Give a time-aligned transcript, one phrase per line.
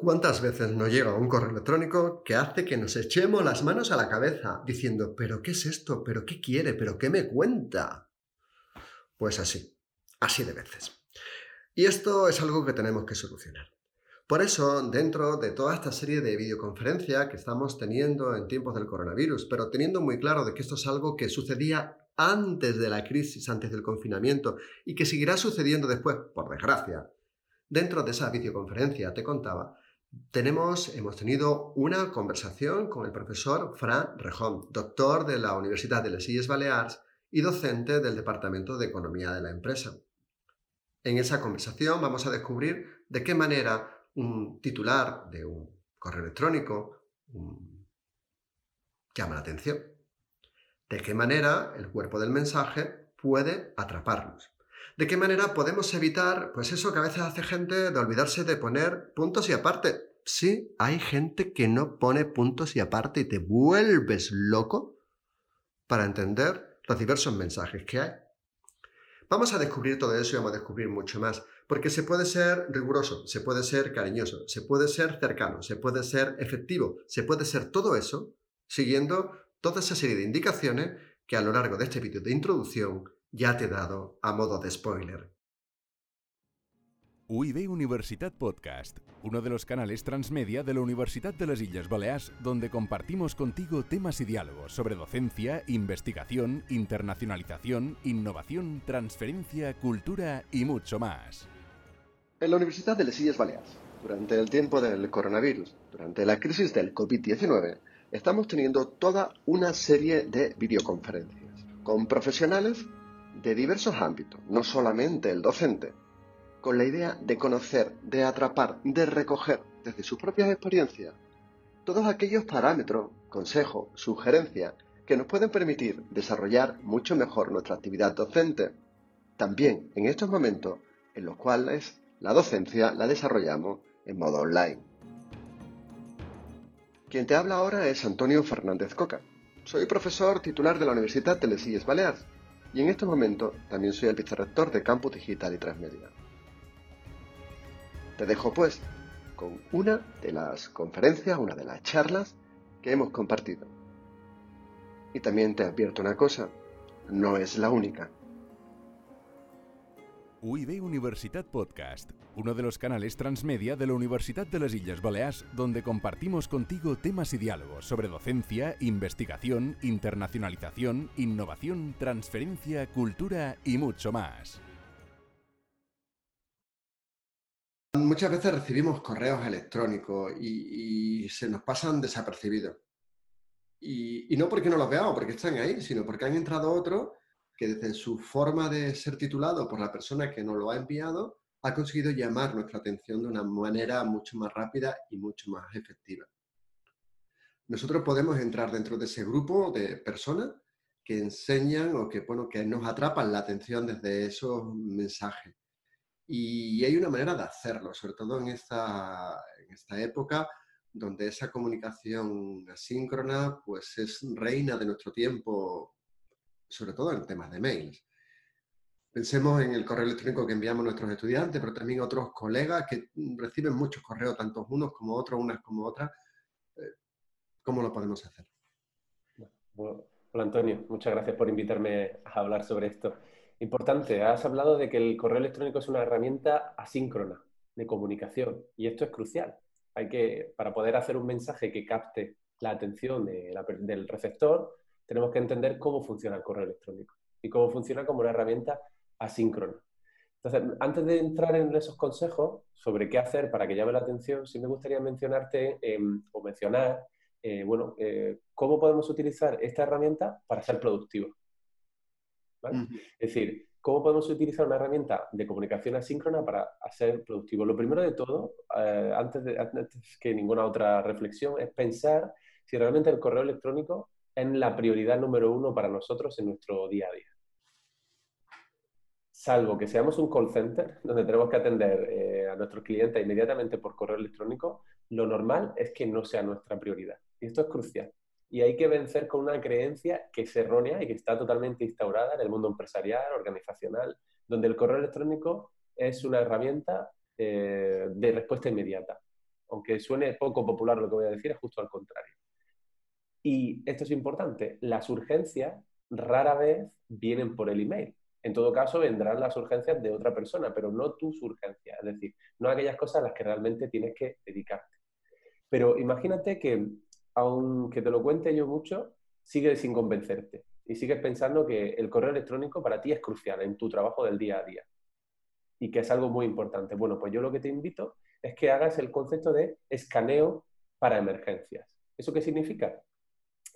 [0.00, 3.96] ¿Cuántas veces nos llega un correo electrónico que hace que nos echemos las manos a
[3.96, 6.04] la cabeza diciendo, pero ¿qué es esto?
[6.04, 6.74] ¿Pero qué quiere?
[6.74, 8.08] ¿Pero qué me cuenta?
[9.16, 9.76] Pues así,
[10.20, 11.02] así de veces.
[11.74, 13.72] Y esto es algo que tenemos que solucionar.
[14.28, 18.86] Por eso, dentro de toda esta serie de videoconferencias que estamos teniendo en tiempos del
[18.86, 23.02] coronavirus, pero teniendo muy claro de que esto es algo que sucedía antes de la
[23.02, 27.10] crisis, antes del confinamiento, y que seguirá sucediendo después, por desgracia,
[27.68, 29.76] dentro de esa videoconferencia, te contaba,
[30.30, 36.10] tenemos, hemos tenido una conversación con el profesor Fran Rejón, doctor de la Universidad de
[36.10, 39.98] Les Illes Balears y docente del Departamento de Economía de la empresa.
[41.04, 47.02] En esa conversación vamos a descubrir de qué manera un titular de un correo electrónico
[49.14, 49.78] llama la atención.
[50.88, 54.50] De qué manera el cuerpo del mensaje puede atraparnos.
[54.98, 58.56] ¿De qué manera podemos evitar, pues eso que a veces hace gente de olvidarse de
[58.56, 60.16] poner puntos y aparte?
[60.24, 64.98] Sí, hay gente que no pone puntos y aparte y te vuelves loco
[65.86, 68.10] para entender los diversos mensajes que hay.
[69.30, 72.66] Vamos a descubrir todo eso y vamos a descubrir mucho más, porque se puede ser
[72.70, 77.44] riguroso, se puede ser cariñoso, se puede ser cercano, se puede ser efectivo, se puede
[77.44, 78.34] ser todo eso
[78.66, 83.04] siguiendo toda esa serie de indicaciones que a lo largo de este vídeo de introducción
[83.32, 85.30] ya te he dado a modo de spoiler.
[87.30, 92.32] UIB Universitat Podcast, uno de los canales transmedia de la Universidad de las Islas Baleares,
[92.42, 100.98] donde compartimos contigo temas y diálogos sobre docencia, investigación, internacionalización, innovación, transferencia, cultura y mucho
[100.98, 101.46] más.
[102.40, 106.72] En la Universidad de las Islas Baleares, durante el tiempo del coronavirus, durante la crisis
[106.72, 107.78] del COVID-19,
[108.10, 112.86] estamos teniendo toda una serie de videoconferencias con profesionales
[113.42, 115.92] de diversos ámbitos, no solamente el docente,
[116.60, 121.14] con la idea de conocer, de atrapar, de recoger desde sus propias experiencias
[121.84, 124.74] todos aquellos parámetros, consejos, sugerencias
[125.06, 128.72] que nos pueden permitir desarrollar mucho mejor nuestra actividad docente,
[129.38, 130.80] también en estos momentos
[131.14, 134.78] en los cuales la docencia la desarrollamos en modo online.
[137.08, 139.22] Quien te habla ahora es Antonio Fernández Coca.
[139.64, 142.26] Soy profesor titular de la Universidad de Les Illes Baleares
[142.74, 146.10] y en estos momentos también soy el vicerrector de Campus Digital y Transmedia.
[148.16, 148.80] Te dejo pues
[149.36, 152.34] con una de las conferencias, una de las charlas
[152.82, 153.66] que hemos compartido.
[155.14, 156.48] Y también te advierto una cosa,
[157.08, 158.10] no es la única.
[160.40, 165.44] UIB Universitat Podcast, uno de los canales transmedia de la Universidad de las Islas Baleares,
[165.54, 174.12] donde compartimos contigo temas y diálogos sobre docencia, investigación, internacionalización, innovación, transferencia, cultura y mucho
[174.12, 174.60] más.
[177.96, 182.76] Muchas veces recibimos correos electrónicos y, se nos pasan desapercibidos.
[183.80, 187.08] Y, y, no porque no los veamos, porque están ahí, sino porque han entrado otros
[187.58, 191.40] que desde su forma de ser titulado por la persona que nos lo ha enviado,
[191.62, 196.24] ha conseguido llamar nuestra atención de una manera mucho más rápida y mucho más efectiva.
[197.66, 200.50] Nosotros podemos entrar dentro de ese grupo de personas
[201.04, 205.56] que enseñan o que, bueno, que nos atrapan la atención desde esos mensajes.
[206.28, 210.48] Y hay una manera de hacerlo, sobre todo en esta, en esta época
[210.92, 215.97] donde esa comunicación asíncrona pues es reina de nuestro tiempo
[216.68, 218.04] sobre todo en temas de mails.
[219.10, 222.86] Pensemos en el correo electrónico que enviamos a nuestros estudiantes, pero también a otros colegas
[222.88, 226.10] que reciben muchos correos, tanto unos como otros, unas como otras.
[226.76, 226.82] Eh,
[227.62, 228.44] ¿Cómo lo podemos hacer?
[229.74, 233.14] Bueno, hola Antonio, muchas gracias por invitarme a hablar sobre esto.
[233.60, 237.42] Importante, has hablado de que el correo electrónico es una herramienta asíncrona
[237.74, 239.56] de comunicación y esto es crucial.
[239.94, 245.38] Hay que, para poder hacer un mensaje que capte la atención del receptor, tenemos que
[245.38, 248.78] entender cómo funciona el correo electrónico y cómo funciona como una herramienta
[249.18, 249.74] asíncrona.
[250.42, 254.46] Entonces, antes de entrar en esos consejos sobre qué hacer para que llame la atención,
[254.46, 257.06] sí me gustaría mencionarte em, o mencionar,
[257.42, 261.34] eh, bueno, eh, cómo podemos utilizar esta herramienta para ser productivos.
[262.62, 267.66] Es decir, cómo podemos utilizar una herramienta de comunicación asíncrona para ser productivos.
[267.66, 272.32] Lo primero de todo, eh, antes, de, antes que ninguna otra reflexión, es pensar
[272.64, 277.08] si realmente el correo electrónico en la prioridad número uno para nosotros en nuestro día
[277.10, 277.26] a día.
[279.32, 283.78] Salvo que seamos un call center donde tenemos que atender eh, a nuestros clientes inmediatamente
[283.78, 287.18] por correo electrónico, lo normal es que no sea nuestra prioridad.
[287.40, 288.12] Y esto es crucial.
[288.50, 292.34] Y hay que vencer con una creencia que es errónea y que está totalmente instaurada
[292.34, 298.68] en el mundo empresarial, organizacional, donde el correo electrónico es una herramienta eh, de respuesta
[298.68, 299.18] inmediata.
[299.70, 302.34] Aunque suene poco popular lo que voy a decir, es justo al contrario.
[303.42, 305.74] Y esto es importante, las urgencias
[306.10, 308.14] rara vez vienen por el email.
[308.42, 312.34] En todo caso, vendrán las urgencias de otra persona, pero no tus urgencias, es decir,
[312.58, 314.96] no aquellas cosas a las que realmente tienes que dedicarte.
[315.68, 316.86] Pero imagínate que,
[317.34, 322.30] aunque te lo cuente yo mucho, sigues sin convencerte y sigues pensando que el correo
[322.30, 324.84] electrónico para ti es crucial en tu trabajo del día a día
[325.78, 326.94] y que es algo muy importante.
[326.94, 330.64] Bueno, pues yo lo que te invito es que hagas el concepto de escaneo
[330.98, 331.86] para emergencias.
[332.16, 333.00] ¿Eso qué significa?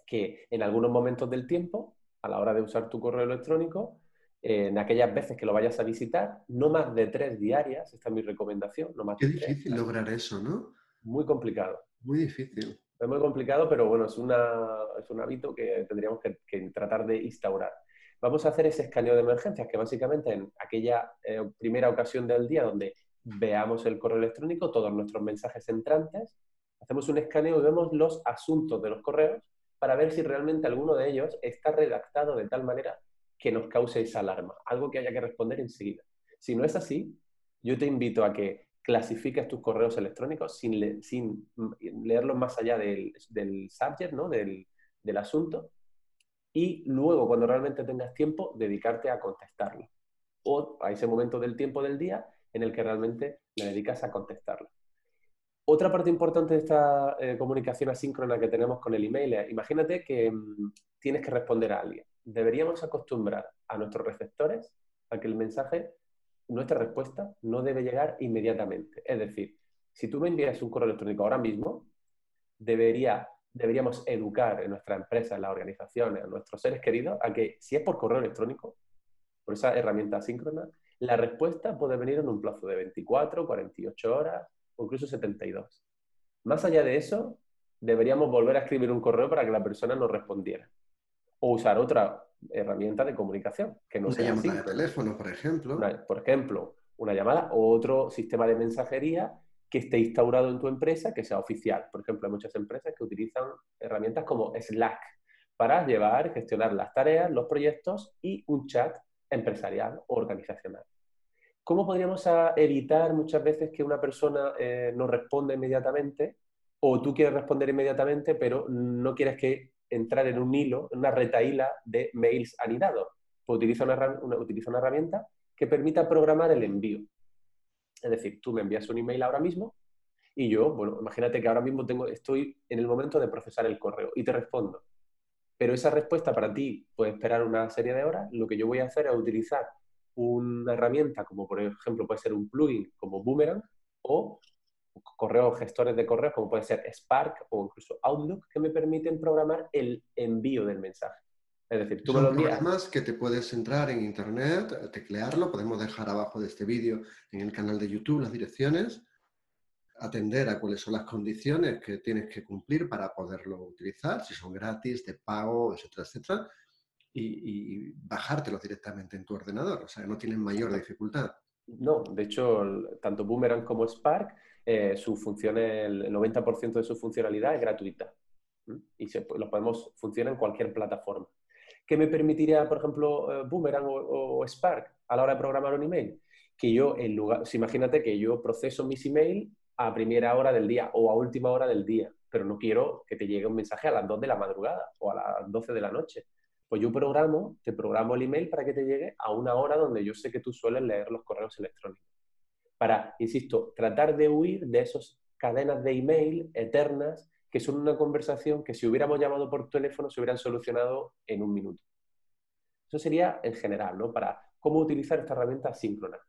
[0.07, 4.01] Que en algunos momentos del tiempo, a la hora de usar tu correo electrónico,
[4.43, 8.15] en aquellas veces que lo vayas a visitar, no más de tres diarias, esta es
[8.15, 8.93] mi recomendación.
[8.97, 10.75] No más Qué difícil lograr eso, ¿no?
[11.03, 11.79] Muy complicado.
[12.01, 12.81] Muy difícil.
[12.99, 14.37] Es muy complicado, pero bueno, es, una,
[14.99, 17.73] es un hábito que tendríamos que, tratar de instaurar.
[18.21, 22.49] Vamos a hacer ese escaneo de emergencias, que básicamente en aquella eh, primera ocasión del
[22.49, 22.95] día donde
[23.25, 26.37] veamos el correo electrónico, todos nuestros mensajes entrantes,
[26.81, 29.43] hacemos un escaneo y vemos los asuntos de los correos
[29.83, 33.01] para ver si realmente alguno de ellos está redactado de tal manera
[33.37, 36.05] que nos cause esa alarma, algo que haya que responder enseguida.
[36.39, 37.19] Si no es así,
[37.65, 41.51] yo te invito a que clasifiques tus correos electrónicos sin,
[41.81, 44.29] leerlos más allá del, del subject, ¿no?
[44.29, 44.69] del,
[45.03, 45.73] del asunto,
[46.53, 49.89] y luego, cuando realmente tengas tiempo, dedicarte a contestarlo.
[50.45, 54.13] O a ese momento del tiempo del día en el que realmente le dedicas a
[54.13, 54.71] contestarlo.
[55.73, 60.05] Otra parte importante de esta eh, comunicación asíncrona que tenemos con el email es, imagínate
[60.05, 64.73] que mm, tienes que responder a alguien deberíamos acostumbrar a nuestros receptores
[65.11, 65.95] a que el mensaje,
[66.49, 69.03] nuestra respuesta, no debe llegar inmediatamente.
[69.05, 69.57] Es decir,
[69.93, 71.87] si tú me envías un correo electrónico ahora mismo,
[72.59, 77.57] debería, deberíamos educar en nuestra empresa, en las organizaciones, a nuestros seres queridos, a que
[77.61, 78.77] si es por correo electrónico,
[79.45, 80.69] por esa herramienta asíncrona,
[81.01, 84.47] la respuesta puede venir en un plazo de 24, 48 horas
[84.77, 85.85] o incluso 72.
[86.45, 87.39] Más allá de eso,
[87.81, 90.69] deberíamos volver a escribir un correo para que la persona nos respondiera
[91.41, 93.79] o usar otra herramienta de comunicación.
[93.89, 95.81] Que no una llamada de teléfono, por ejemplo.
[96.07, 99.33] por ejemplo, una llamada o otro sistema de mensajería
[99.69, 101.87] que esté instaurado en tu empresa, que sea oficial.
[101.91, 103.45] Por ejemplo, hay muchas empresas que utilizan
[103.81, 105.01] herramientas como Slack
[105.57, 108.97] para llevar, gestionar las tareas, los proyectos y un chat
[109.31, 110.85] empresarial o organizacional.
[111.65, 116.37] ¿Cómo podríamos evitar muchas veces que una persona eh, no responda inmediatamente
[116.81, 121.13] o tú quieres responder inmediatamente, pero no quieres que entrar en un hilo, en una
[121.13, 123.07] retaíla de mails anidados.
[123.47, 127.01] Pues utiliza una, utiliza una herramienta que permita programar el envío.
[128.03, 129.77] Es decir, tú me envías un email ahora mismo
[130.35, 133.79] y yo, bueno, imagínate que ahora mismo tengo, estoy en el momento de procesar el
[133.79, 134.83] correo y te respondo.
[135.57, 138.29] Pero esa respuesta para ti puede esperar una serie de horas.
[138.33, 139.65] Lo que yo voy a hacer es utilizar
[140.17, 143.63] una herramienta como por ejemplo puede ser un plugin como Boomerang
[144.03, 144.41] o
[145.17, 149.69] correos, gestores de correos, como puede ser Spark o incluso Outlook, que me permiten programar
[149.73, 151.21] el envío del mensaje.
[151.69, 155.81] Es decir, tú Son me lo programas que te puedes entrar en internet, teclearlo, podemos
[155.81, 159.03] dejar abajo de este vídeo en el canal de YouTube las direcciones,
[159.99, 164.53] atender a cuáles son las condiciones que tienes que cumplir para poderlo utilizar, si son
[164.53, 166.51] gratis, de pago, etcétera, etcétera,
[167.13, 171.33] y, y bajártelo directamente en tu ordenador, o sea, no tienen mayor dificultad.
[171.67, 172.63] No, de hecho,
[173.01, 178.13] tanto Boomerang como Spark eh, su función, el 90% de su funcionalidad es gratuita.
[178.97, 181.27] Y se, lo podemos funcionar en cualquier plataforma.
[181.87, 185.83] ¿Qué me permitiría, por ejemplo, eh, Boomerang o, Spark a la hora de programar un
[185.83, 186.21] email?
[186.57, 190.91] Que yo, en lugar, imagínate que yo proceso mis emails a primera hora del día
[190.95, 193.93] o a última hora del día, pero no quiero que te llegue un mensaje a
[193.93, 196.27] las 2 de la madrugada o a las 12 de la noche.
[196.73, 200.03] Pues yo programo, te programo el email para que te llegue a una hora donde
[200.03, 202.03] yo sé que tú sueles leer los correos electrónicos
[202.79, 208.65] para, insisto, tratar de huir de esas cadenas de email eternas que son una conversación
[208.65, 211.83] que si hubiéramos llamado por teléfono se hubieran solucionado en un minuto.
[212.89, 214.11] Eso sería en general, ¿no?
[214.11, 216.21] Para cómo utilizar esta herramienta síncrona.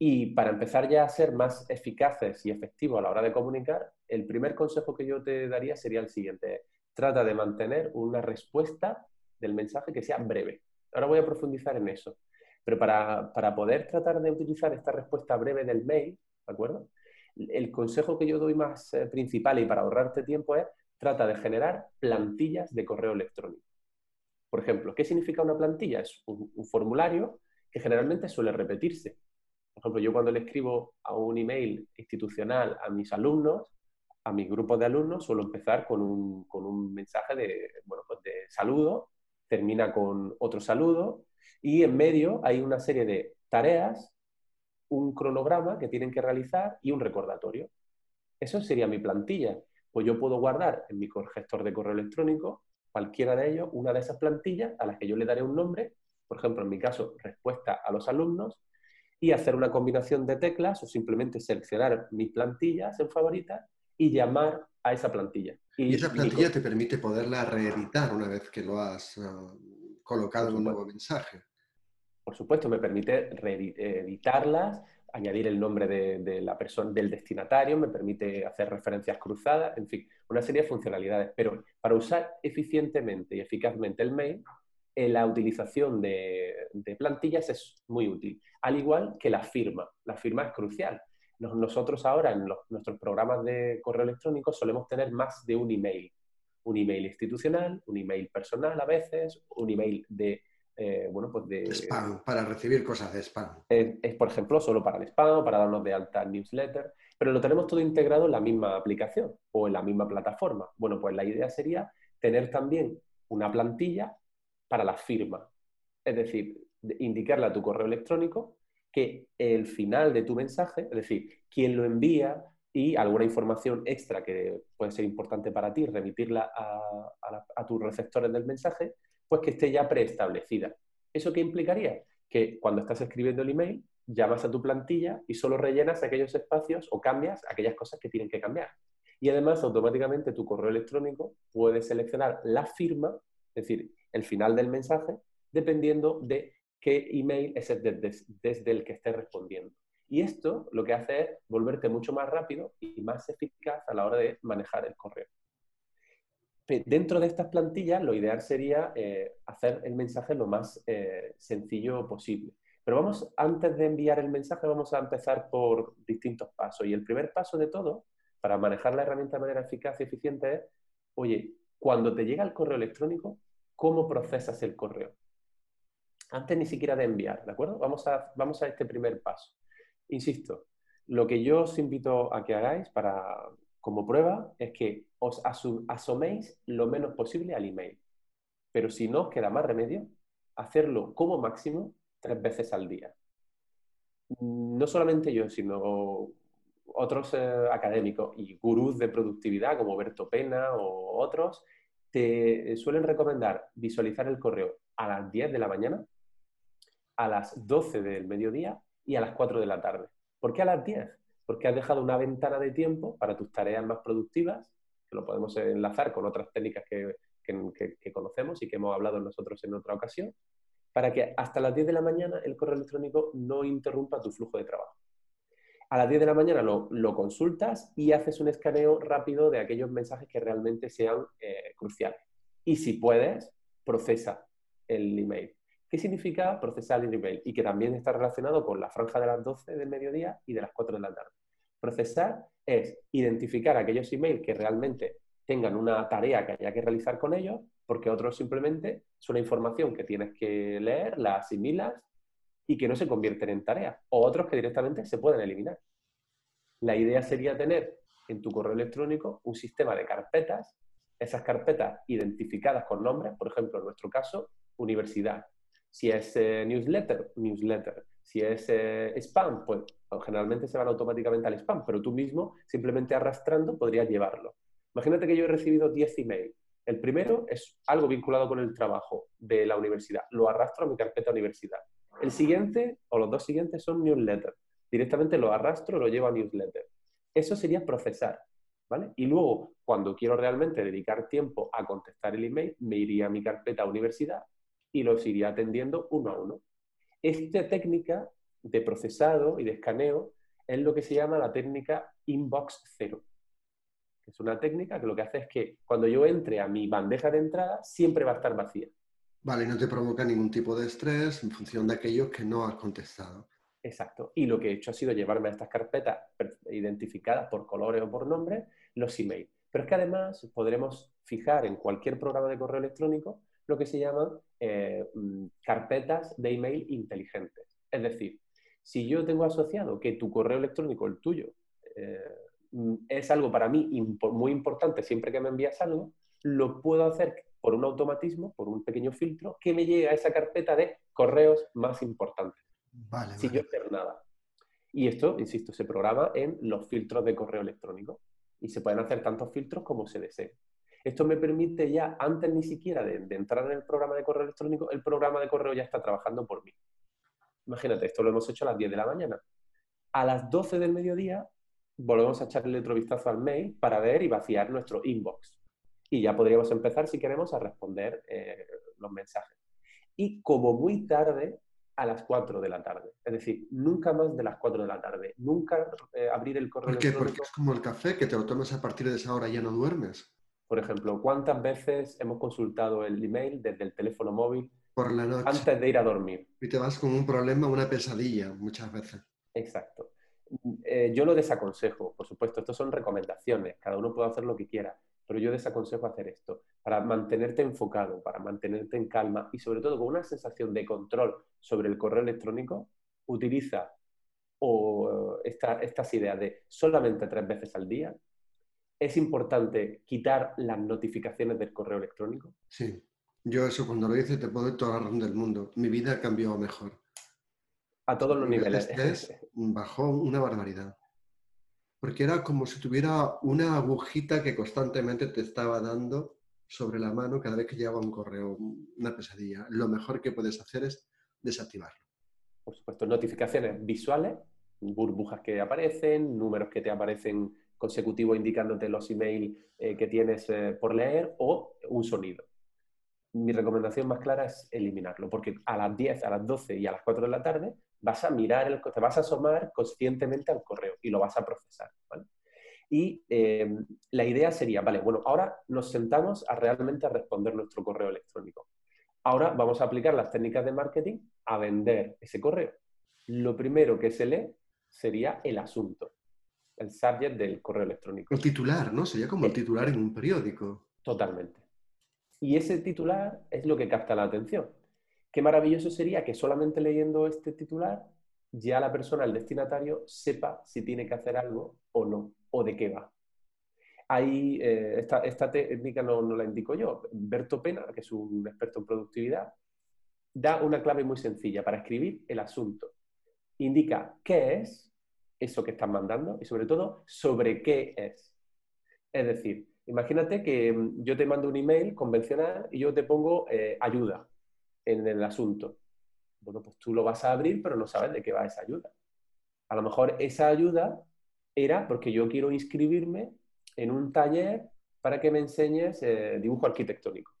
[0.00, 3.92] Y para empezar ya a ser más eficaces y efectivos a la hora de comunicar,
[4.08, 6.64] el primer consejo que yo te daría sería el siguiente.
[6.92, 9.06] Trata de mantener una respuesta
[9.44, 10.62] del mensaje que sea breve.
[10.94, 12.16] Ahora voy a profundizar en eso.
[12.64, 16.88] Pero para, poder tratar de utilizar esta respuesta breve del mail, ¿de acuerdo?
[17.36, 21.36] El consejo que yo doy más eh, principal y para ahorrarte tiempo es trata de
[21.36, 23.62] generar plantillas de correo electrónico.
[24.48, 26.00] Por ejemplo, ¿qué significa una plantilla?
[26.00, 29.18] Es un, formulario que generalmente suele repetirse.
[29.74, 33.66] Por ejemplo, yo cuando le escribo a un email institucional a mis alumnos,
[34.22, 38.22] a mis grupos de alumnos, suelo empezar con un, con un mensaje de, bueno, pues
[38.22, 39.10] de saludo,
[39.48, 41.24] termina con otro saludo
[41.62, 44.12] y en medio hay una serie de tareas,
[44.88, 47.70] un cronograma que tienen que realizar y un recordatorio.
[48.38, 49.58] Eso sería mi plantilla.
[49.90, 54.00] Pues yo puedo guardar en mi gestor de correo electrónico cualquiera de ellos, una de
[54.00, 55.94] esas plantillas a las que yo le daré un nombre,
[56.28, 58.58] por ejemplo, en mi caso, respuesta a los alumnos,
[59.18, 63.64] y hacer una combinación de teclas o simplemente seleccionar mis plantillas en favoritas
[63.96, 65.56] y llamar a esa plantilla.
[65.76, 69.52] Y, esa plantilla te permite poderla reeditar una vez que lo has ah,
[70.02, 71.42] colocado en un nuevo mensaje.
[72.22, 74.80] Por supuesto, me permite reeditarlas,
[75.12, 80.08] añadir el nombre de, la persona, del destinatario, me permite hacer referencias cruzadas, en fin,
[80.28, 81.32] una serie de funcionalidades.
[81.36, 84.42] Pero para usar eficientemente y eficazmente el mail,
[84.96, 89.88] eh, la utilización de, plantillas es muy útil, al igual que la firma.
[90.04, 91.00] La firma es crucial.
[91.54, 96.12] Nosotros ahora en nuestros programas de correo electrónico solemos tener más de un email.
[96.64, 100.42] Un email institucional, un email personal a veces, un email de
[100.76, 101.72] eh, bueno, pues de...
[101.72, 103.62] Spam, para recibir cosas de spam.
[103.68, 107.66] Es, por ejemplo, solo para el spam, para darnos de alta newsletter, pero lo tenemos
[107.66, 110.68] todo integrado en la misma aplicación o en la misma plataforma.
[110.76, 112.98] Bueno, pues la idea sería tener también
[113.28, 114.16] una plantilla
[114.66, 115.48] para la firma.
[116.04, 116.60] Es decir,
[116.98, 118.56] indicarle a tu correo electrónico
[118.94, 124.22] que el final de tu mensaje, es decir, quién lo envía y alguna información extra
[124.22, 128.94] que puede ser importante para ti, remitirla a, tus receptores del mensaje,
[129.26, 130.76] pues que esté ya preestablecida.
[131.12, 132.04] ¿Eso qué implicaría?
[132.28, 136.86] Que cuando estás escribiendo el email, llamas a tu plantilla y solo rellenas aquellos espacios
[136.92, 138.68] o cambias aquellas cosas que tienen que cambiar.
[139.18, 143.16] Y además, automáticamente tu correo electrónico puede seleccionar la firma,
[143.54, 145.16] es decir, el final del mensaje,
[145.50, 146.53] dependiendo de
[146.84, 149.74] qué email es desde, el que estés respondiendo.
[150.06, 154.04] Y esto lo que hace es volverte mucho más rápido y más eficaz a la
[154.04, 155.24] hora de manejar el correo
[156.66, 162.06] dentro de estas plantillas lo ideal sería eh, hacer el mensaje lo más eh, sencillo
[162.06, 162.52] posible.
[162.84, 166.86] Pero vamos, antes de enviar el mensaje, vamos a empezar por distintos pasos.
[166.86, 168.04] Y el primer paso de todo,
[168.40, 170.60] para manejar la herramienta de manera eficaz y eficiente, es,
[171.14, 173.38] oye, cuando te llega el correo electrónico,
[173.74, 175.14] ¿cómo procesas el correo?
[176.30, 177.78] Antes ni siquiera de enviar, ¿de acuerdo?
[177.78, 179.52] Vamos a, vamos a este primer paso.
[180.08, 180.66] Insisto,
[181.06, 183.22] lo que yo os invito a que hagáis para
[183.80, 187.98] como prueba es que os asoméis lo menos posible al email.
[188.72, 190.06] Pero si no os queda más remedio,
[190.56, 193.12] hacerlo como máximo tres veces al día.
[194.40, 196.30] No solamente yo, sino
[196.86, 201.62] otros eh, académicos y gurús de productividad como Berto Pena o otros,
[202.10, 206.04] te suelen recomendar visualizar el correo a las 10 de la mañana,
[207.16, 210.08] a las 12 del mediodía y a las 4 de la tarde.
[210.40, 211.08] ¿Por qué a las 10?
[211.46, 214.72] porque has dejado una ventana de tiempo para tus tareas más productivas,
[215.08, 217.14] que lo podemos enlazar con otras técnicas que,
[218.12, 220.34] conocemos y que hemos hablado nosotros en otra ocasión,
[220.92, 224.56] para que hasta las 10 de la mañana el correo electrónico no interrumpa tu flujo
[224.58, 224.96] de trabajo.
[225.90, 229.90] A las 10 de la mañana lo, consultas y haces un escaneo rápido de aquellos
[229.90, 232.20] mensajes que realmente sean eh, cruciales.
[232.64, 233.50] Y si puedes,
[233.84, 234.46] procesa
[234.88, 235.54] el email.
[235.94, 237.40] ¿Qué significa procesar el email?
[237.44, 240.60] Y que también está relacionado con la franja de las 12 del mediodía y de
[240.60, 241.30] las 4 de la tarde.
[241.78, 247.32] Procesar es identificar aquellos emails que realmente tengan una tarea que haya que realizar con
[247.32, 251.94] ellos, porque otros simplemente es una información que tienes que leer, la asimilas
[252.66, 255.78] y que no se convierten en tareas, o otros que directamente se pueden eliminar.
[256.80, 260.76] La idea sería tener en tu correo electrónico un sistema de carpetas,
[261.20, 265.46] esas carpetas identificadas con nombres, por ejemplo, en nuestro caso, universidad,
[265.94, 268.04] si es eh, newsletter, newsletter.
[268.20, 272.56] Si es eh, spam, pues, pues generalmente se van automáticamente al spam, pero tú mismo,
[272.66, 274.56] simplemente arrastrando, podrías llevarlo.
[274.92, 276.56] Imagínate que yo he recibido 10 emails.
[276.84, 280.22] El primero es algo vinculado con el trabajo de la universidad.
[280.32, 281.78] Lo arrastro a mi carpeta universidad.
[282.20, 284.52] El siguiente, o los dos siguientes, son newsletter.
[284.90, 286.88] Directamente lo arrastro, lo llevo a newsletter.
[287.32, 288.40] Eso sería procesar.
[288.90, 289.12] ¿Vale?
[289.14, 293.44] Y luego, cuando quiero realmente dedicar tiempo a contestar el email, me iría a mi
[293.44, 294.42] carpeta universidad
[294.94, 296.60] y los iría atendiendo uno a uno.
[297.20, 298.30] Esta técnica
[298.62, 300.32] de procesado y de escaneo
[300.66, 303.24] es lo que se llama la técnica inbox cero.
[304.24, 307.28] Es una técnica que lo que hace es que cuando yo entre a mi bandeja
[307.30, 308.86] de entrada siempre va a estar vacía.
[309.42, 312.76] Vale, no te provoca ningún tipo de estrés en función de aquellos que no has
[312.76, 313.48] contestado.
[313.82, 314.32] Exacto.
[314.36, 316.20] Y lo que he hecho ha sido llevarme a estas carpetas
[316.70, 319.50] identificadas por colores o por nombre los emails.
[319.72, 323.98] Pero es que además podremos fijar en cualquier programa de correo electrónico lo que se
[323.98, 324.28] llaman
[324.60, 327.76] eh, mm, carpetas de email inteligentes.
[327.90, 328.40] Es decir,
[328.82, 331.52] si yo tengo asociado que tu correo electrónico, el tuyo,
[331.96, 332.18] eh,
[332.72, 333.88] mm, es algo para mí
[334.32, 338.84] muy importante siempre que me envías algo, lo puedo hacer por un automatismo, por un
[338.84, 342.62] pequeño filtro, que me llegue a esa carpeta de correos más importantes.
[342.92, 344.22] Vale, sin yo hacer nada.
[344.92, 348.20] Y esto, insisto, se programa en los filtros de correo electrónico
[348.60, 350.52] y se pueden hacer tantos filtros como se desee.
[351.04, 354.90] Esto me permite ya, antes ni siquiera de, entrar en el programa de correo electrónico,
[354.90, 356.72] el programa de correo ya está trabajando por mí.
[357.66, 359.40] Imagínate, esto lo hemos hecho a las 10 de la mañana.
[360.12, 361.46] A las 12 del mediodía
[361.98, 365.60] volvemos a echarle otro vistazo al mail para ver y vaciar nuestro inbox.
[366.08, 368.66] Y ya podríamos empezar, si queremos, a responder eh,
[368.98, 369.58] los mensajes.
[370.16, 371.60] Y como muy tarde,
[371.96, 373.12] a las 4 de la tarde.
[373.24, 375.34] Es decir, nunca más de las 4 de la tarde.
[375.38, 377.12] Nunca eh, abrir el correo ¿Por qué?
[377.12, 379.52] Porque es como el café, que te lo tomas a partir de esa hora y
[379.52, 380.33] ya no duermes.
[380.66, 385.44] Por ejemplo, ¿cuántas veces hemos consultado el email desde el teléfono móvil por la noche.
[385.46, 386.48] antes de ir a dormir?
[386.60, 389.20] Y te vas con un problema, una pesadilla muchas veces.
[389.52, 390.10] Exacto.
[390.84, 394.68] Eh, yo lo desaconsejo, por supuesto, esto son recomendaciones, cada uno puede hacer lo que
[394.68, 399.80] quiera, pero yo desaconsejo hacer esto para mantenerte enfocado, para mantenerte en calma y sobre
[399.80, 402.88] todo con una sensación de control sobre el correo electrónico,
[403.26, 403.92] utiliza
[404.58, 408.14] o estas ideas de solamente tres veces al día.
[409.04, 412.54] Es importante quitar las notificaciones del correo electrónico.
[412.66, 413.04] Sí,
[413.44, 415.72] yo eso cuando lo hice te puedo dar toda la del mundo.
[415.76, 416.98] Mi vida cambió mejor.
[418.06, 418.88] A todos los niveles.
[419.52, 420.96] bajó una barbaridad.
[422.00, 427.42] Porque era como si tuviera una agujita que constantemente te estaba dando sobre la mano
[427.42, 429.66] cada vez que llegaba un correo, una pesadilla.
[429.68, 431.06] Lo mejor que puedes hacer es
[431.42, 432.00] desactivarlo.
[432.64, 434.38] Por supuesto, notificaciones visuales,
[434.80, 440.76] burbujas que aparecen, números que te aparecen consecutivos indicándote los emails eh, que tienes eh,
[440.80, 442.44] por leer o un sonido
[443.34, 446.92] mi recomendación más clara es eliminarlo, porque a las 10, a las 12 y a
[446.92, 450.62] las 4 de la tarde vas a mirar, el, te vas a asomar conscientemente al
[450.62, 451.90] correo y lo vas a procesar.
[452.90, 453.76] Y eh,
[454.12, 458.68] la idea sería, vale, bueno, ahora nos sentamos a realmente responder nuestro correo electrónico.
[459.24, 462.72] Ahora vamos a aplicar las técnicas de marketing a vender ese correo.
[463.26, 464.54] Lo primero que se lee
[464.88, 466.12] sería el asunto,
[466.76, 468.34] el subject del correo electrónico.
[468.34, 469.06] El titular, ¿no?
[469.06, 470.86] Sería como el titular en un periódico.
[471.02, 471.60] Totalmente.
[472.40, 474.68] Y ese titular es lo que capta la atención.
[475.30, 478.06] Qué maravilloso sería que solamente leyendo este titular
[478.52, 482.76] ya la persona, el destinatario, sepa si tiene que hacer algo o no, o de
[482.76, 483.10] qué va.
[484.06, 487.02] Ahí, eh, esta, técnica no, no, la indico yo.
[487.10, 489.52] Berto Pena, que es un experto en productividad,
[490.32, 492.92] da una clave muy sencilla para escribir el asunto.
[493.58, 494.93] Indica qué es
[495.38, 498.34] eso que están mandando y sobre todo sobre qué es.
[499.12, 503.46] Es decir, Imagínate que mm, yo te mando un email convencional y yo te pongo
[503.50, 504.26] eh, ayuda
[504.84, 505.78] en el asunto.
[506.40, 508.90] Bueno, pues tú lo vas a abrir, pero no sabes de qué va esa ayuda.
[509.68, 511.02] A lo mejor esa ayuda
[511.54, 513.32] era porque yo quiero inscribirme
[513.76, 514.68] en un taller
[515.00, 517.32] para que me enseñes eh, dibujo arquitectónico.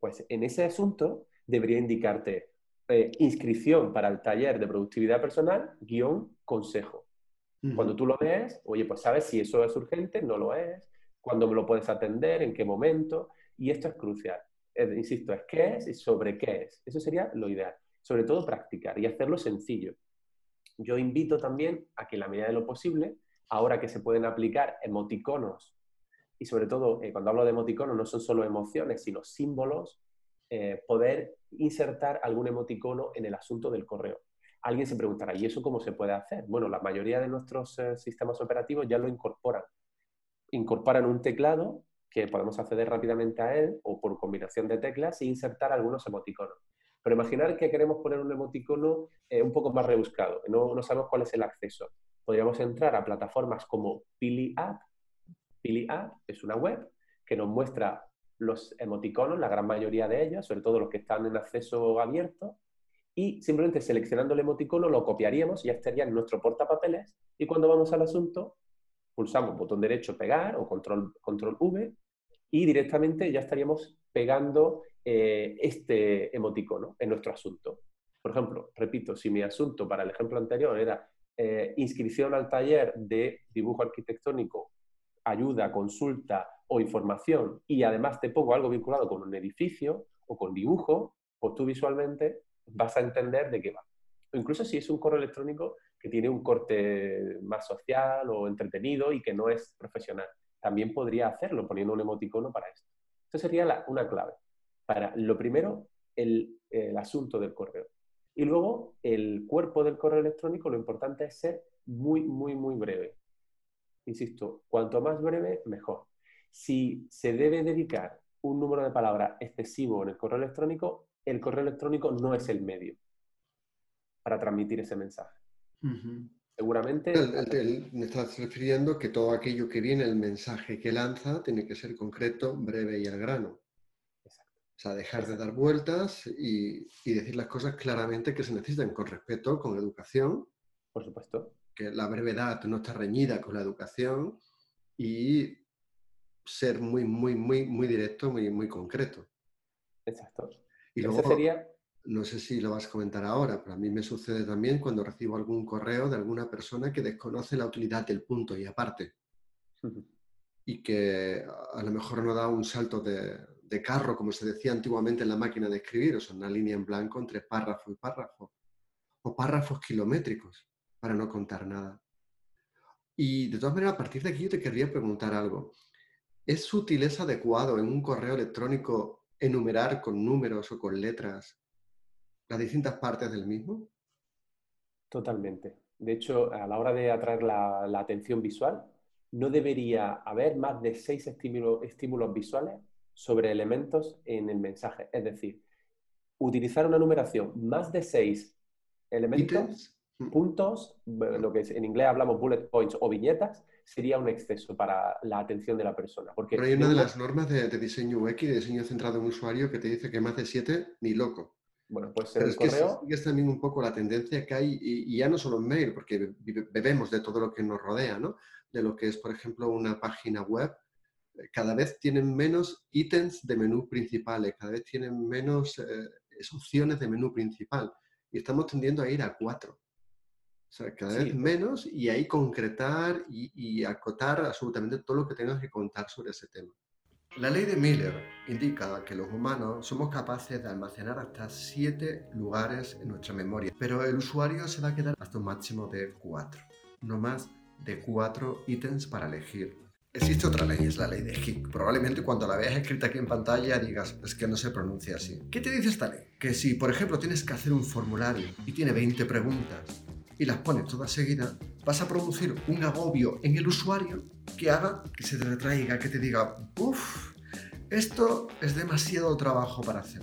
[0.00, 2.51] Pues en ese asunto debería indicarte
[2.92, 7.06] eh, inscripción para el taller de productividad personal, guion, consejo.
[7.76, 11.46] Cuando tú lo ves, oye, pues sabes si eso es urgente, no lo es, cuándo
[11.46, 14.40] me lo puedes atender, en qué momento, y esto es crucial.
[14.74, 16.82] insisto, es qué es y sobre qué es.
[16.84, 17.72] Eso sería lo ideal.
[18.02, 19.94] Sobre todo practicar y hacerlo sencillo.
[20.76, 23.16] Yo invito también a que en la medida de lo posible,
[23.48, 25.76] ahora que se pueden aplicar emoticonos,
[26.38, 30.00] y sobre todo eh, cuando hablo de emoticonos no son solo emociones, sino símbolos,
[30.54, 34.20] eh, poder insertar algún emoticono en el asunto del correo.
[34.60, 36.44] Alguien se preguntará, ¿y eso cómo se puede hacer?
[36.46, 39.62] Bueno, la mayoría de nuestros eh, sistemas operativos ya lo incorporan
[40.50, 45.24] incorporan un teclado que podemos acceder rápidamente a él o por combinación de teclas e
[45.24, 46.58] insertar algunos emoticonos.
[47.02, 51.08] Pero imaginar que queremos poner un emoticono eh, un poco más rebuscado, no, no sabemos
[51.08, 51.88] cuál es el acceso.
[52.26, 54.82] Podríamos entrar a plataformas como Pili App.
[55.62, 56.90] Pili App es una web
[57.24, 58.04] que nos muestra
[58.42, 62.58] los emoticonos, la gran mayoría de ellos, sobre todo los que están en acceso abierto,
[63.14, 67.68] y simplemente seleccionando el emoticono lo copiaríamos y ya estaría en nuestro portapapeles y cuando
[67.68, 68.56] vamos al asunto
[69.14, 71.92] pulsamos botón derecho pegar o control, control V
[72.50, 77.80] y directamente ya estaríamos pegando eh, este emoticono en nuestro asunto.
[78.22, 82.94] Por ejemplo, repito, si mi asunto para el ejemplo anterior era eh, inscripción al taller
[82.96, 84.70] de dibujo arquitectónico,
[85.24, 90.54] ayuda, consulta o información y además te pongo algo vinculado con un edificio o con
[90.54, 93.84] dibujo, pues tú visualmente vas a entender de qué va.
[94.32, 99.12] O incluso si es un correo electrónico que tiene un corte más social o entretenido
[99.12, 100.26] y que no es profesional.
[100.60, 102.88] También podría hacerlo poniendo un emoticono para esto.
[103.26, 104.32] Esto sería una clave.
[104.86, 106.58] Para lo primero, el
[106.96, 107.86] asunto del correo.
[108.34, 113.16] Y luego, el cuerpo del correo electrónico, lo importante es ser muy, muy, muy breve.
[114.06, 116.06] Insisto, cuanto más breve, mejor.
[116.52, 121.62] Si se debe dedicar un número de palabras excesivo en el correo electrónico, el correo
[121.62, 122.94] electrónico no es el medio
[124.22, 125.38] para transmitir ese mensaje.
[126.54, 127.12] Seguramente...
[127.92, 131.96] me estás refiriendo que todo aquello que viene, el mensaje que lanza, tiene que ser
[131.96, 133.60] concreto, breve y al grano.
[134.24, 138.92] O sea, dejar de dar vueltas y, y, decir las cosas claramente que se necesitan,
[138.92, 140.46] con respeto, con educación.
[140.92, 141.54] Por supuesto.
[141.74, 144.38] Que la brevedad no está reñida con la educación
[144.96, 145.61] y
[146.44, 149.28] ser muy, muy, muy, muy directo, muy, muy concreto.
[150.04, 150.50] Exacto.
[150.94, 151.68] Y luego, sería...
[152.04, 155.04] no sé si lo vas a comentar ahora, pero a mí me sucede también cuando
[155.04, 159.14] recibo algún correo de alguna persona que desconoce la utilidad del punto y aparte.
[160.64, 164.72] Y que a lo mejor no da un salto de, de, carro, como se decía
[164.72, 167.96] antiguamente en la máquina de escribir, o sea, una línea en blanco entre párrafo y
[167.96, 168.52] párrafo.
[169.22, 170.66] O párrafos kilométricos,
[170.98, 172.00] para no contar nada.
[173.16, 175.72] Y de todas maneras, a partir de aquí yo te querría preguntar algo.
[176.44, 181.58] ¿Es útil, es adecuado en un correo electrónico enumerar con números o con letras
[182.48, 183.88] las distintas partes del mismo?
[185.08, 185.76] Totalmente.
[185.98, 188.84] De hecho, a la hora de atraer la, atención visual,
[189.30, 192.80] no debería haber más de seis estímulos, visuales
[193.14, 195.08] sobre elementos en el mensaje.
[195.12, 195.62] Es decir,
[196.38, 198.58] utilizar una numeración más de seis
[199.10, 199.96] elementos.
[200.30, 205.40] Puntos, lo que en inglés hablamos bullet points o viñetas, sería un exceso para la
[205.40, 206.32] atención de la persona.
[206.34, 209.70] Porque Pero hay una de las normas de, diseño UX, de diseño centrado en usuario,
[209.70, 211.56] que te dice que más de siete, ni loco.
[211.88, 213.02] Bueno, pues el correo...
[213.08, 216.34] es también un poco la tendencia que hay, y, ya no solo en mail, porque
[216.70, 218.36] bebemos de todo lo que nos rodea, ¿no?
[218.72, 220.72] De lo que es, por ejemplo, una página web.
[221.34, 226.08] Eh, cada vez tienen menos ítems de menú principales, cada vez tienen menos eh,
[226.54, 227.92] opciones de menú principal.
[228.30, 229.78] Y estamos tendiendo a ir a cuatro.
[230.72, 235.60] O sea, cada vez menos y ahí concretar y, acotar absolutamente todo lo que tengas
[235.60, 236.72] que contar sobre ese tema.
[237.36, 238.14] La ley de Miller
[238.48, 244.02] indica que los humanos somos capaces de almacenar hasta siete lugares en nuestra memoria, pero
[244.02, 246.62] el usuario se va a quedar hasta un máximo de cuatro,
[247.02, 247.50] no más
[247.84, 249.76] de cuatro ítems para elegir.
[250.14, 251.70] Existe otra ley, es la ley de Hick.
[251.70, 255.38] Probablemente cuando la veas escrita aquí en pantalla digas, es que no se pronuncia así.
[255.50, 256.20] ¿Qué te dice esta ley?
[256.38, 260.02] Que si, por ejemplo, tienes que hacer un formulario y tiene 20 preguntas
[260.42, 264.24] y las pones todas seguidas, vas a producir un agobio en el usuario
[264.58, 267.34] que haga que se te retraiga, que te diga, uff,
[267.90, 270.22] esto es demasiado trabajo para hacer.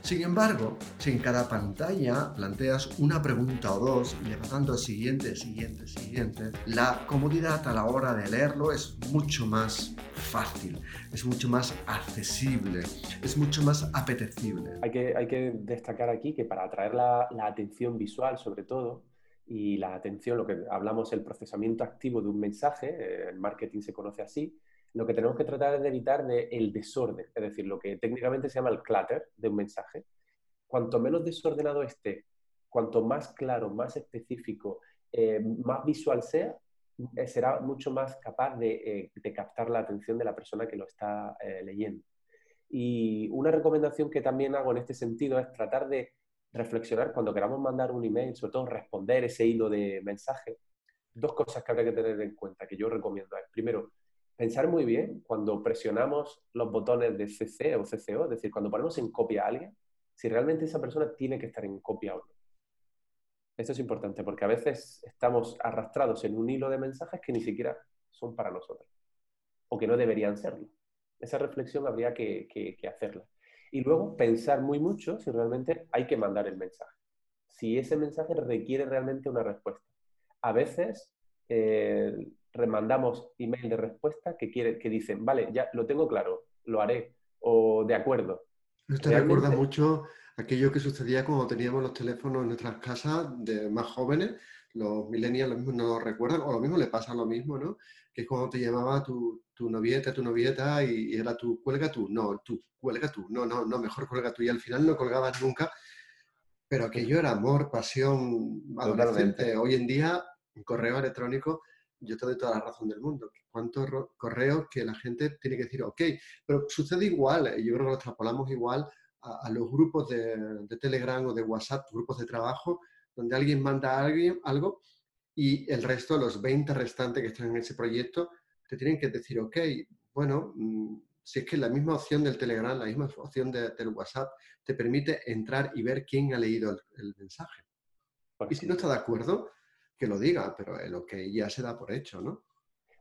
[0.00, 4.74] Sin embargo, si en cada pantalla planteas una pregunta o dos y le vas dando
[4.78, 10.80] siguiente, siguiente, siguiente, la comodidad a la hora de leerlo es mucho más fácil,
[11.12, 12.84] es mucho más accesible,
[13.22, 14.70] es mucho más apetecible.
[14.80, 19.02] Hay que, hay que destacar aquí que para atraer la atención visual, sobre todo,
[19.48, 23.80] y la atención, lo que hablamos, el procesamiento activo de un mensaje, eh, el marketing
[23.80, 24.54] se conoce así,
[24.94, 27.96] lo que tenemos que tratar es de evitar de el desorden, es decir, lo que
[27.96, 30.04] técnicamente se llama el clutter de un mensaje.
[30.66, 32.26] Cuanto menos desordenado esté,
[32.68, 34.80] cuanto más claro, más específico,
[35.12, 36.54] eh, más visual sea,
[37.16, 40.86] eh, será mucho más capaz de, de, captar la atención de la persona que lo
[40.86, 42.02] está leyendo.
[42.68, 46.12] Y una recomendación que también hago en este sentido es tratar de
[46.52, 50.58] reflexionar cuando queramos mandar un email, sobre todo responder ese hilo de mensaje,
[51.12, 53.36] dos cosas que habría que tener en cuenta, que yo recomiendo.
[53.36, 53.92] Es, primero,
[54.36, 58.96] pensar muy bien cuando presionamos los botones de CC o CCO, es decir, cuando ponemos
[58.98, 59.76] en copia a alguien,
[60.14, 62.34] si realmente esa persona tiene que estar en copia o no.
[63.56, 67.40] Esto es importante porque a veces estamos arrastrados en un hilo de mensajes que ni
[67.40, 67.76] siquiera
[68.10, 68.88] son para nosotros
[69.68, 70.68] o que no deberían serlo.
[71.18, 73.24] Esa reflexión habría que hacerla
[73.72, 76.94] y luego pensar muy mucho si realmente hay que mandar el mensaje,
[77.46, 79.84] si ese mensaje requiere realmente una respuesta.
[80.42, 81.10] A veces
[81.48, 82.14] eh,
[82.52, 87.14] remandamos email de respuesta que, quiere, que dicen, vale, ya lo tengo claro, lo haré,
[87.40, 88.44] o de acuerdo.
[88.88, 90.04] Esto recuerda mucho
[90.36, 94.36] aquello que sucedía cuando teníamos los teléfonos en nuestras casas de más jóvenes,
[94.74, 97.78] los millennials lo mismo no lo recuerdan, o lo mismo le pasa lo mismo, ¿no?
[98.18, 102.08] Que es cuando te llamaba tu, tu novieta, tu novieta, y, era tú, cuelga tú,
[102.10, 105.40] no, tú, cuelga tú, no, no, no, mejor cuelga tú, y al final no colgabas
[105.40, 105.70] nunca,
[106.66, 109.56] pero aquello era amor, pasión, adolescente.
[109.56, 110.20] Hoy en día,
[110.56, 111.62] un correo electrónico,
[112.00, 113.30] yo te doy toda la razón del mundo.
[113.48, 116.02] ¿Cuántos correos que la gente tiene que decir, ok,
[116.44, 118.84] pero sucede igual, yo creo que lo extrapolamos igual
[119.22, 122.80] a, los grupos de, de, Telegram o de WhatsApp, grupos de trabajo,
[123.14, 124.80] donde alguien manda a alguien algo
[125.40, 128.30] y el resto, los 20 restantes que están en ese proyecto,
[128.68, 129.56] te tienen que decir, ok,
[130.12, 134.32] bueno, mm, si es que la misma opción del Telegram, la misma opción del WhatsApp,
[134.64, 137.62] te permite entrar y ver quién ha leído el, mensaje.
[138.50, 139.52] Y si no está de acuerdo,
[139.96, 142.42] que lo diga, pero lo que ya se da por hecho, ¿no?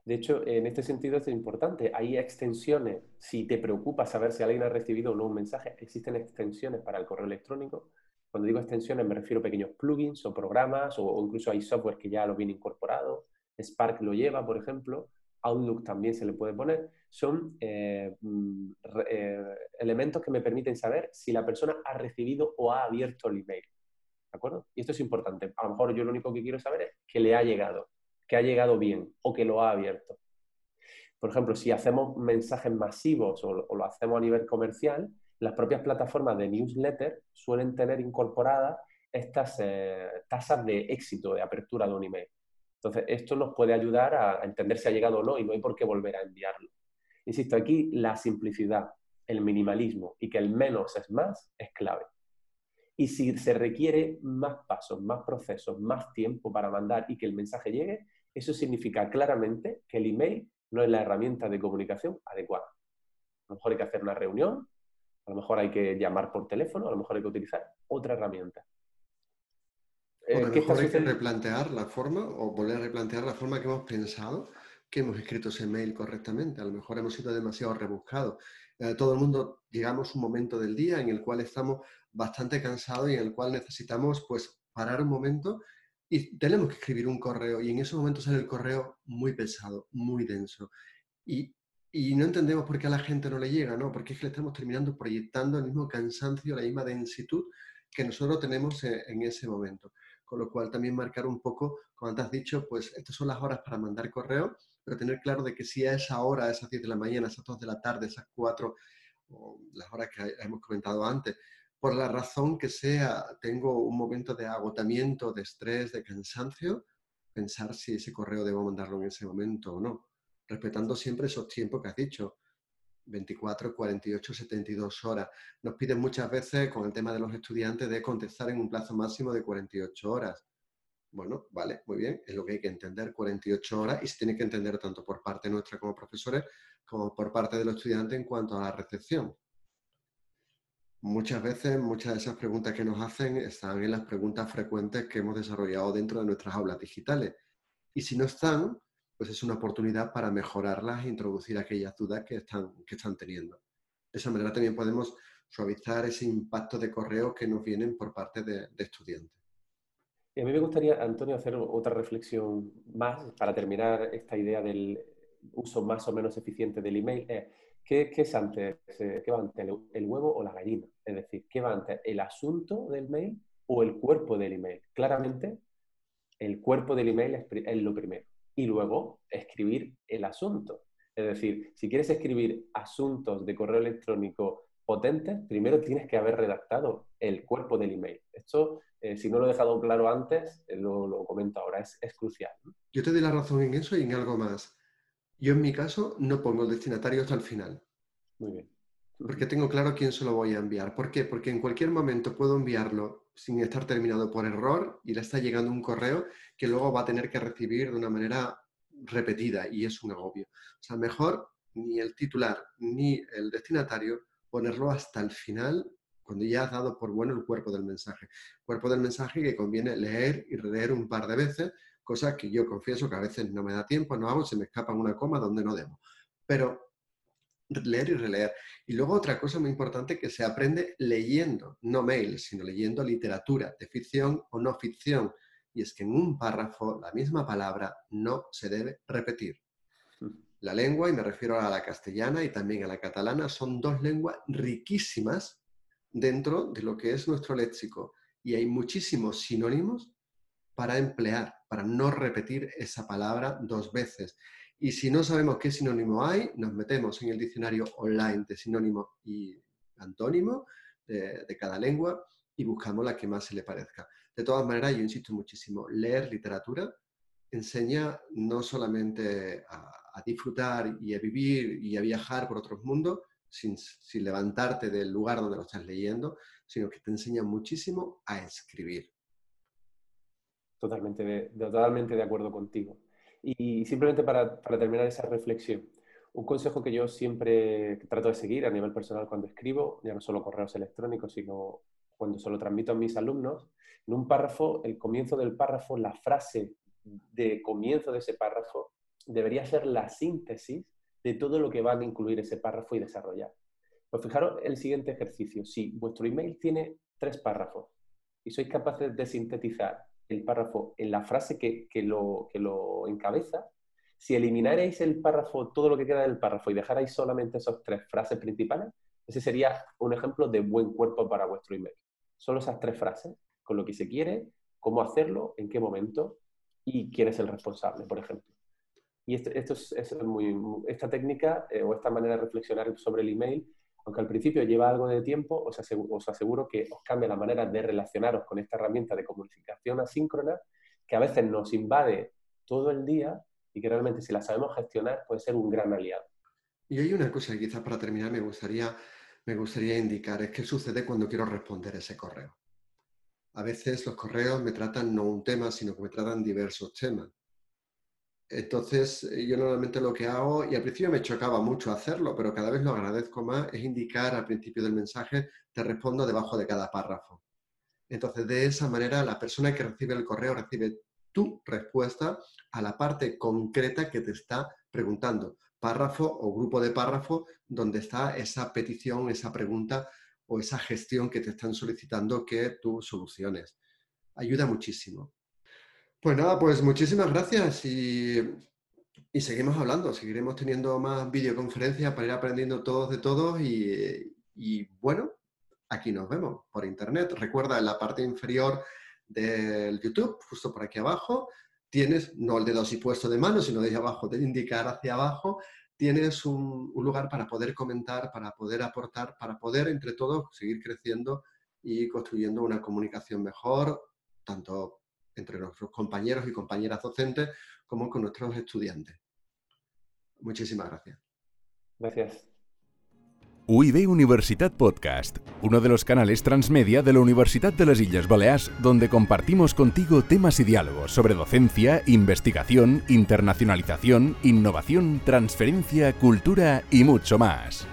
[0.05, 1.91] De hecho, en este sentido es importante.
[1.91, 6.15] Hay extensiones, si te preocupa saber si alguien ha recibido o no un mensaje, existen
[6.15, 7.89] extensiones para el correo electrónico
[8.37, 12.07] Cuando digo extensiones me refiero a pequeños plugins o programas o, incluso hay software que
[12.07, 13.25] ya lo viene incorporado.
[13.59, 15.09] Spark lo lleva, por ejemplo.
[15.41, 16.91] Outlook también se le puede poner.
[17.09, 18.71] Son eh, mm,
[19.09, 19.43] eh,
[19.79, 23.63] elementos que me permiten saber si la persona ha recibido o ha abierto el email.
[24.31, 24.67] ¿De acuerdo?
[24.75, 25.51] Y esto es importante.
[25.57, 27.89] A lo mejor yo lo único que quiero saber es que le ha llegado,
[28.27, 30.19] que ha llegado bien o que lo ha abierto.
[31.19, 36.37] Por ejemplo, si hacemos mensajes masivos o, lo hacemos a nivel comercial, las propias plataformas
[36.37, 38.79] de newsletter suelen tener incorporadas
[39.11, 42.27] estas eh, tasas de éxito de apertura de un email.
[42.75, 45.59] Entonces, esto nos puede ayudar a entender si ha llegado o no y no hay
[45.59, 46.69] por qué volver a enviarlo.
[47.25, 48.91] Insisto, aquí la simplicidad,
[49.25, 52.05] el minimalismo y que el menos es más es clave.
[52.95, 57.33] Y si se requiere más pasos, más procesos, más tiempo para mandar y que el
[57.33, 62.65] mensaje llegue, eso significa claramente que el email no es la herramienta de comunicación adecuada.
[62.65, 64.67] A lo mejor hay que hacer una reunión,
[65.27, 68.13] a lo mejor hay que llamar por teléfono, a lo mejor hay que utilizar otra
[68.13, 68.65] herramienta.
[70.25, 73.59] Eh, a lo mejor hay que replantear la forma o volver a replantear la forma
[73.59, 74.49] que hemos pensado
[74.89, 76.61] que hemos escrito ese mail correctamente.
[76.61, 78.41] A lo mejor hemos sido demasiado rebuscados.
[78.79, 82.61] Eh, todo el mundo llegamos a un momento del día en el cual estamos bastante
[82.61, 85.61] cansados y en el cual necesitamos pues parar un momento
[86.09, 89.87] y tenemos que escribir un correo y en ese momento sale el correo muy pesado,
[89.91, 90.71] muy denso.
[91.25, 91.53] Y,
[91.91, 93.91] y, no entendemos por qué a la gente no le llega, ¿no?
[93.91, 97.45] Porque es que le estamos terminando proyectando el mismo cansancio, la misma densitud
[97.91, 99.91] que nosotros tenemos en, en ese momento.
[100.25, 103.41] Con lo cual también marcar un poco, como te has dicho, pues estas son las
[103.41, 106.69] horas para mandar correo, pero tener claro de que si a esa hora, a esas
[106.69, 108.75] 10 de la mañana, a esas 2 de la tarde, esas 4,
[109.29, 111.37] o las horas que hemos comentado antes,
[111.79, 116.85] por la razón que sea, tengo un momento de agotamiento, de estrés, de cansancio,
[117.33, 120.07] pensar si ese correo debo mandarlo en ese momento o no,
[120.47, 122.37] respetando siempre esos tiempos que has dicho,
[123.05, 125.29] 24, 48, 72 horas.
[125.63, 128.95] Nos piden muchas veces, con el tema de los estudiantes, de contestar en un plazo
[128.95, 130.45] máximo de 48 horas.
[131.11, 134.35] Bueno, vale, muy bien, es lo que hay que entender, 48 horas, y se tiene
[134.35, 136.43] que entender tanto por parte nuestra como profesores,
[136.85, 139.35] como por parte de los estudiantes en cuanto a la recepción.
[141.01, 145.19] Muchas veces, muchas de esas preguntas que nos hacen están en las preguntas frecuentes que
[145.19, 147.35] hemos desarrollado dentro de nuestras aulas digitales.
[147.93, 148.77] Y si no están,
[149.17, 153.57] pues es una oportunidad para mejorarlas e introducir aquellas dudas que están, que están teniendo.
[154.11, 155.15] De esa manera también podemos
[155.49, 159.31] suavizar ese impacto de correo que nos vienen por parte de, estudiantes.
[160.35, 164.99] Y a mí me gustaría, Antonio, hacer otra reflexión más para terminar esta idea del
[165.53, 167.25] uso más o menos eficiente del email.
[167.83, 168.77] ¿Qué, es antes?
[168.99, 170.85] Eh, ¿Qué va antes, el huevo o la gallina?
[171.03, 174.81] Es decir, ¿qué va antes, el asunto del mail o el cuerpo del email?
[174.93, 175.57] Claramente,
[176.37, 178.25] el cuerpo del email es, lo primero.
[178.57, 180.81] Y luego, escribir el asunto.
[181.15, 187.07] Es decir, si quieres escribir asuntos de correo electrónico potentes, primero tienes que haber redactado
[187.19, 188.19] el cuerpo del email.
[188.33, 192.51] Esto, eh, si no lo he dejado claro antes, eh, lo, comento ahora, es, crucial.
[192.91, 194.75] Yo te doy la razón en eso y en algo más.
[195.37, 197.79] Yo en mi caso no pongo el destinatario hasta el final.
[198.39, 198.76] Muy bien.
[199.17, 200.95] Porque tengo claro quién se lo voy a enviar.
[200.95, 201.25] ¿Por qué?
[201.25, 205.71] Porque en cualquier momento puedo enviarlo sin estar terminado por error y le está llegando
[205.71, 206.25] un correo
[206.55, 208.59] que luego va a tener que recibir de una manera
[209.05, 210.45] repetida y es un agobio.
[210.45, 215.85] O sea, mejor ni el titular ni el destinatario ponerlo hasta el final
[216.23, 218.27] cuando ya has dado por bueno el cuerpo del mensaje.
[218.65, 221.71] Cuerpo del mensaje que conviene leer y releer un par de veces
[222.03, 224.63] cosas que yo confieso que a veces no me da tiempo, no hago, se me
[224.65, 225.99] escapa una coma donde no debo.
[226.45, 226.86] Pero
[227.69, 228.53] leer y releer.
[228.85, 233.75] Y luego otra cosa muy importante que se aprende leyendo, no mail, sino leyendo literatura
[233.79, 235.33] de ficción o no ficción.
[235.73, 239.59] Y es que en un párrafo la misma palabra no se debe repetir.
[240.61, 244.01] La lengua, y me refiero a la castellana y también a la catalana, son dos
[244.01, 245.61] lenguas riquísimas
[246.11, 248.15] dentro de lo que es nuestro léxico.
[248.41, 250.11] Y hay muchísimos sinónimos
[250.73, 254.35] para emplear, para no repetir esa palabra dos veces.
[254.79, 259.17] Y si no sabemos qué sinónimo hay, nos metemos en el diccionario online de sinónimo
[259.23, 259.59] y
[259.97, 260.67] antónimo
[261.07, 262.23] de, cada lengua
[262.55, 264.07] y buscamos la que más se le parezca.
[264.35, 266.93] De todas maneras, yo insisto muchísimo, leer literatura
[267.49, 269.93] enseña no solamente a,
[270.25, 275.39] disfrutar y a vivir y a viajar por otros mundos, sin, sin, levantarte del lugar
[275.39, 279.11] donde lo estás leyendo, sino que te enseña muchísimo a escribir.
[280.79, 282.99] Totalmente de, totalmente de acuerdo contigo.
[283.49, 285.87] Y simplemente para, terminar esa reflexión,
[286.33, 290.19] un consejo que yo siempre trato de seguir a nivel personal cuando escribo, ya no
[290.19, 291.79] solo correos electrónicos, sino
[292.17, 293.69] cuando se lo transmito a mis alumnos,
[294.05, 296.73] en un párrafo, el comienzo del párrafo, la frase
[297.05, 298.91] de comienzo de ese párrafo,
[299.25, 300.85] debería ser la síntesis
[301.23, 303.53] de todo lo que van a incluir ese párrafo y desarrollar.
[304.09, 305.63] Pues fijaros el siguiente ejercicio.
[305.63, 307.85] Si vuestro email tiene tres párrafos,
[308.43, 313.69] y sois capaces de sintetizar el párrafo en la frase que, lo, que lo encabeza,
[314.17, 318.01] si eliminarais el párrafo, todo lo que queda del párrafo y dejarais solamente esas tres
[318.09, 318.91] frases principales,
[319.27, 321.93] ese sería un ejemplo de buen cuerpo para vuestro email.
[322.37, 324.47] Solo esas tres frases, con lo que se quiere,
[324.79, 326.39] cómo hacerlo, en qué momento
[326.85, 328.53] y quién es el responsable, por ejemplo.
[329.25, 330.55] Y esto, es, muy,
[330.87, 333.67] esta técnica eh, o esta manera de reflexionar sobre el email,
[334.07, 335.77] aunque al principio lleva algo de tiempo, os
[336.29, 340.57] aseguro, que os cambia la manera de relacionaros con esta herramienta de comunicación asíncrona
[341.05, 342.31] que a veces nos invade
[342.63, 343.37] todo el día
[343.73, 346.23] y que realmente si la sabemos gestionar puede ser un gran aliado.
[346.87, 348.95] Y hay una cosa que quizás para terminar me gustaría,
[349.45, 352.55] me gustaría indicar, es qué sucede cuando quiero responder ese correo.
[353.55, 357.27] A veces los correos me tratan no un tema, sino que me tratan diversos temas.
[358.49, 362.71] Entonces, yo normalmente lo que hago, y al principio me chocaba mucho hacerlo, pero cada
[362.71, 366.89] vez lo agradezco más, es indicar al principio del mensaje, te respondo debajo de cada
[366.89, 367.43] párrafo.
[368.09, 371.01] Entonces, de esa manera, la persona que recibe el correo recibe
[371.33, 372.39] tu respuesta
[372.71, 378.37] a la parte concreta que te está preguntando, párrafo o grupo de párrafo donde está
[378.37, 380.09] esa petición, esa pregunta
[380.47, 383.77] o esa gestión que te están solicitando que tú soluciones.
[384.35, 385.33] Ayuda muchísimo.
[386.19, 388.41] Pues nada, pues muchísimas gracias y,
[389.39, 395.31] seguimos hablando, seguiremos teniendo más videoconferencias para ir aprendiendo todos de todos y, bueno,
[395.89, 397.33] aquí nos vemos por internet.
[397.37, 398.83] Recuerda en la parte inferior
[399.27, 401.49] del YouTube, justo por aquí abajo,
[401.87, 405.61] tienes, no el dedo así puesto de mano, sino desde abajo, de indicar hacia abajo,
[405.95, 411.43] tienes un, lugar para poder comentar, para poder aportar, para poder entre todos seguir creciendo
[411.83, 414.01] y construyendo una comunicación mejor,
[414.43, 415.01] tanto
[415.37, 417.49] entre nuestros compañeros y compañeras docentes
[417.85, 419.15] como con nuestros estudiantes.
[420.39, 421.19] Muchísimas gracias.
[421.99, 422.47] Gracias.
[423.69, 428.71] UIB Universitat Podcast, uno de los canales transmedia de la Universidad de las Islas Baleares,
[428.79, 437.37] donde compartimos contigo temas y diálogos sobre docencia, investigación, internacionalización, innovación, transferencia, cultura y mucho
[437.37, 437.85] más.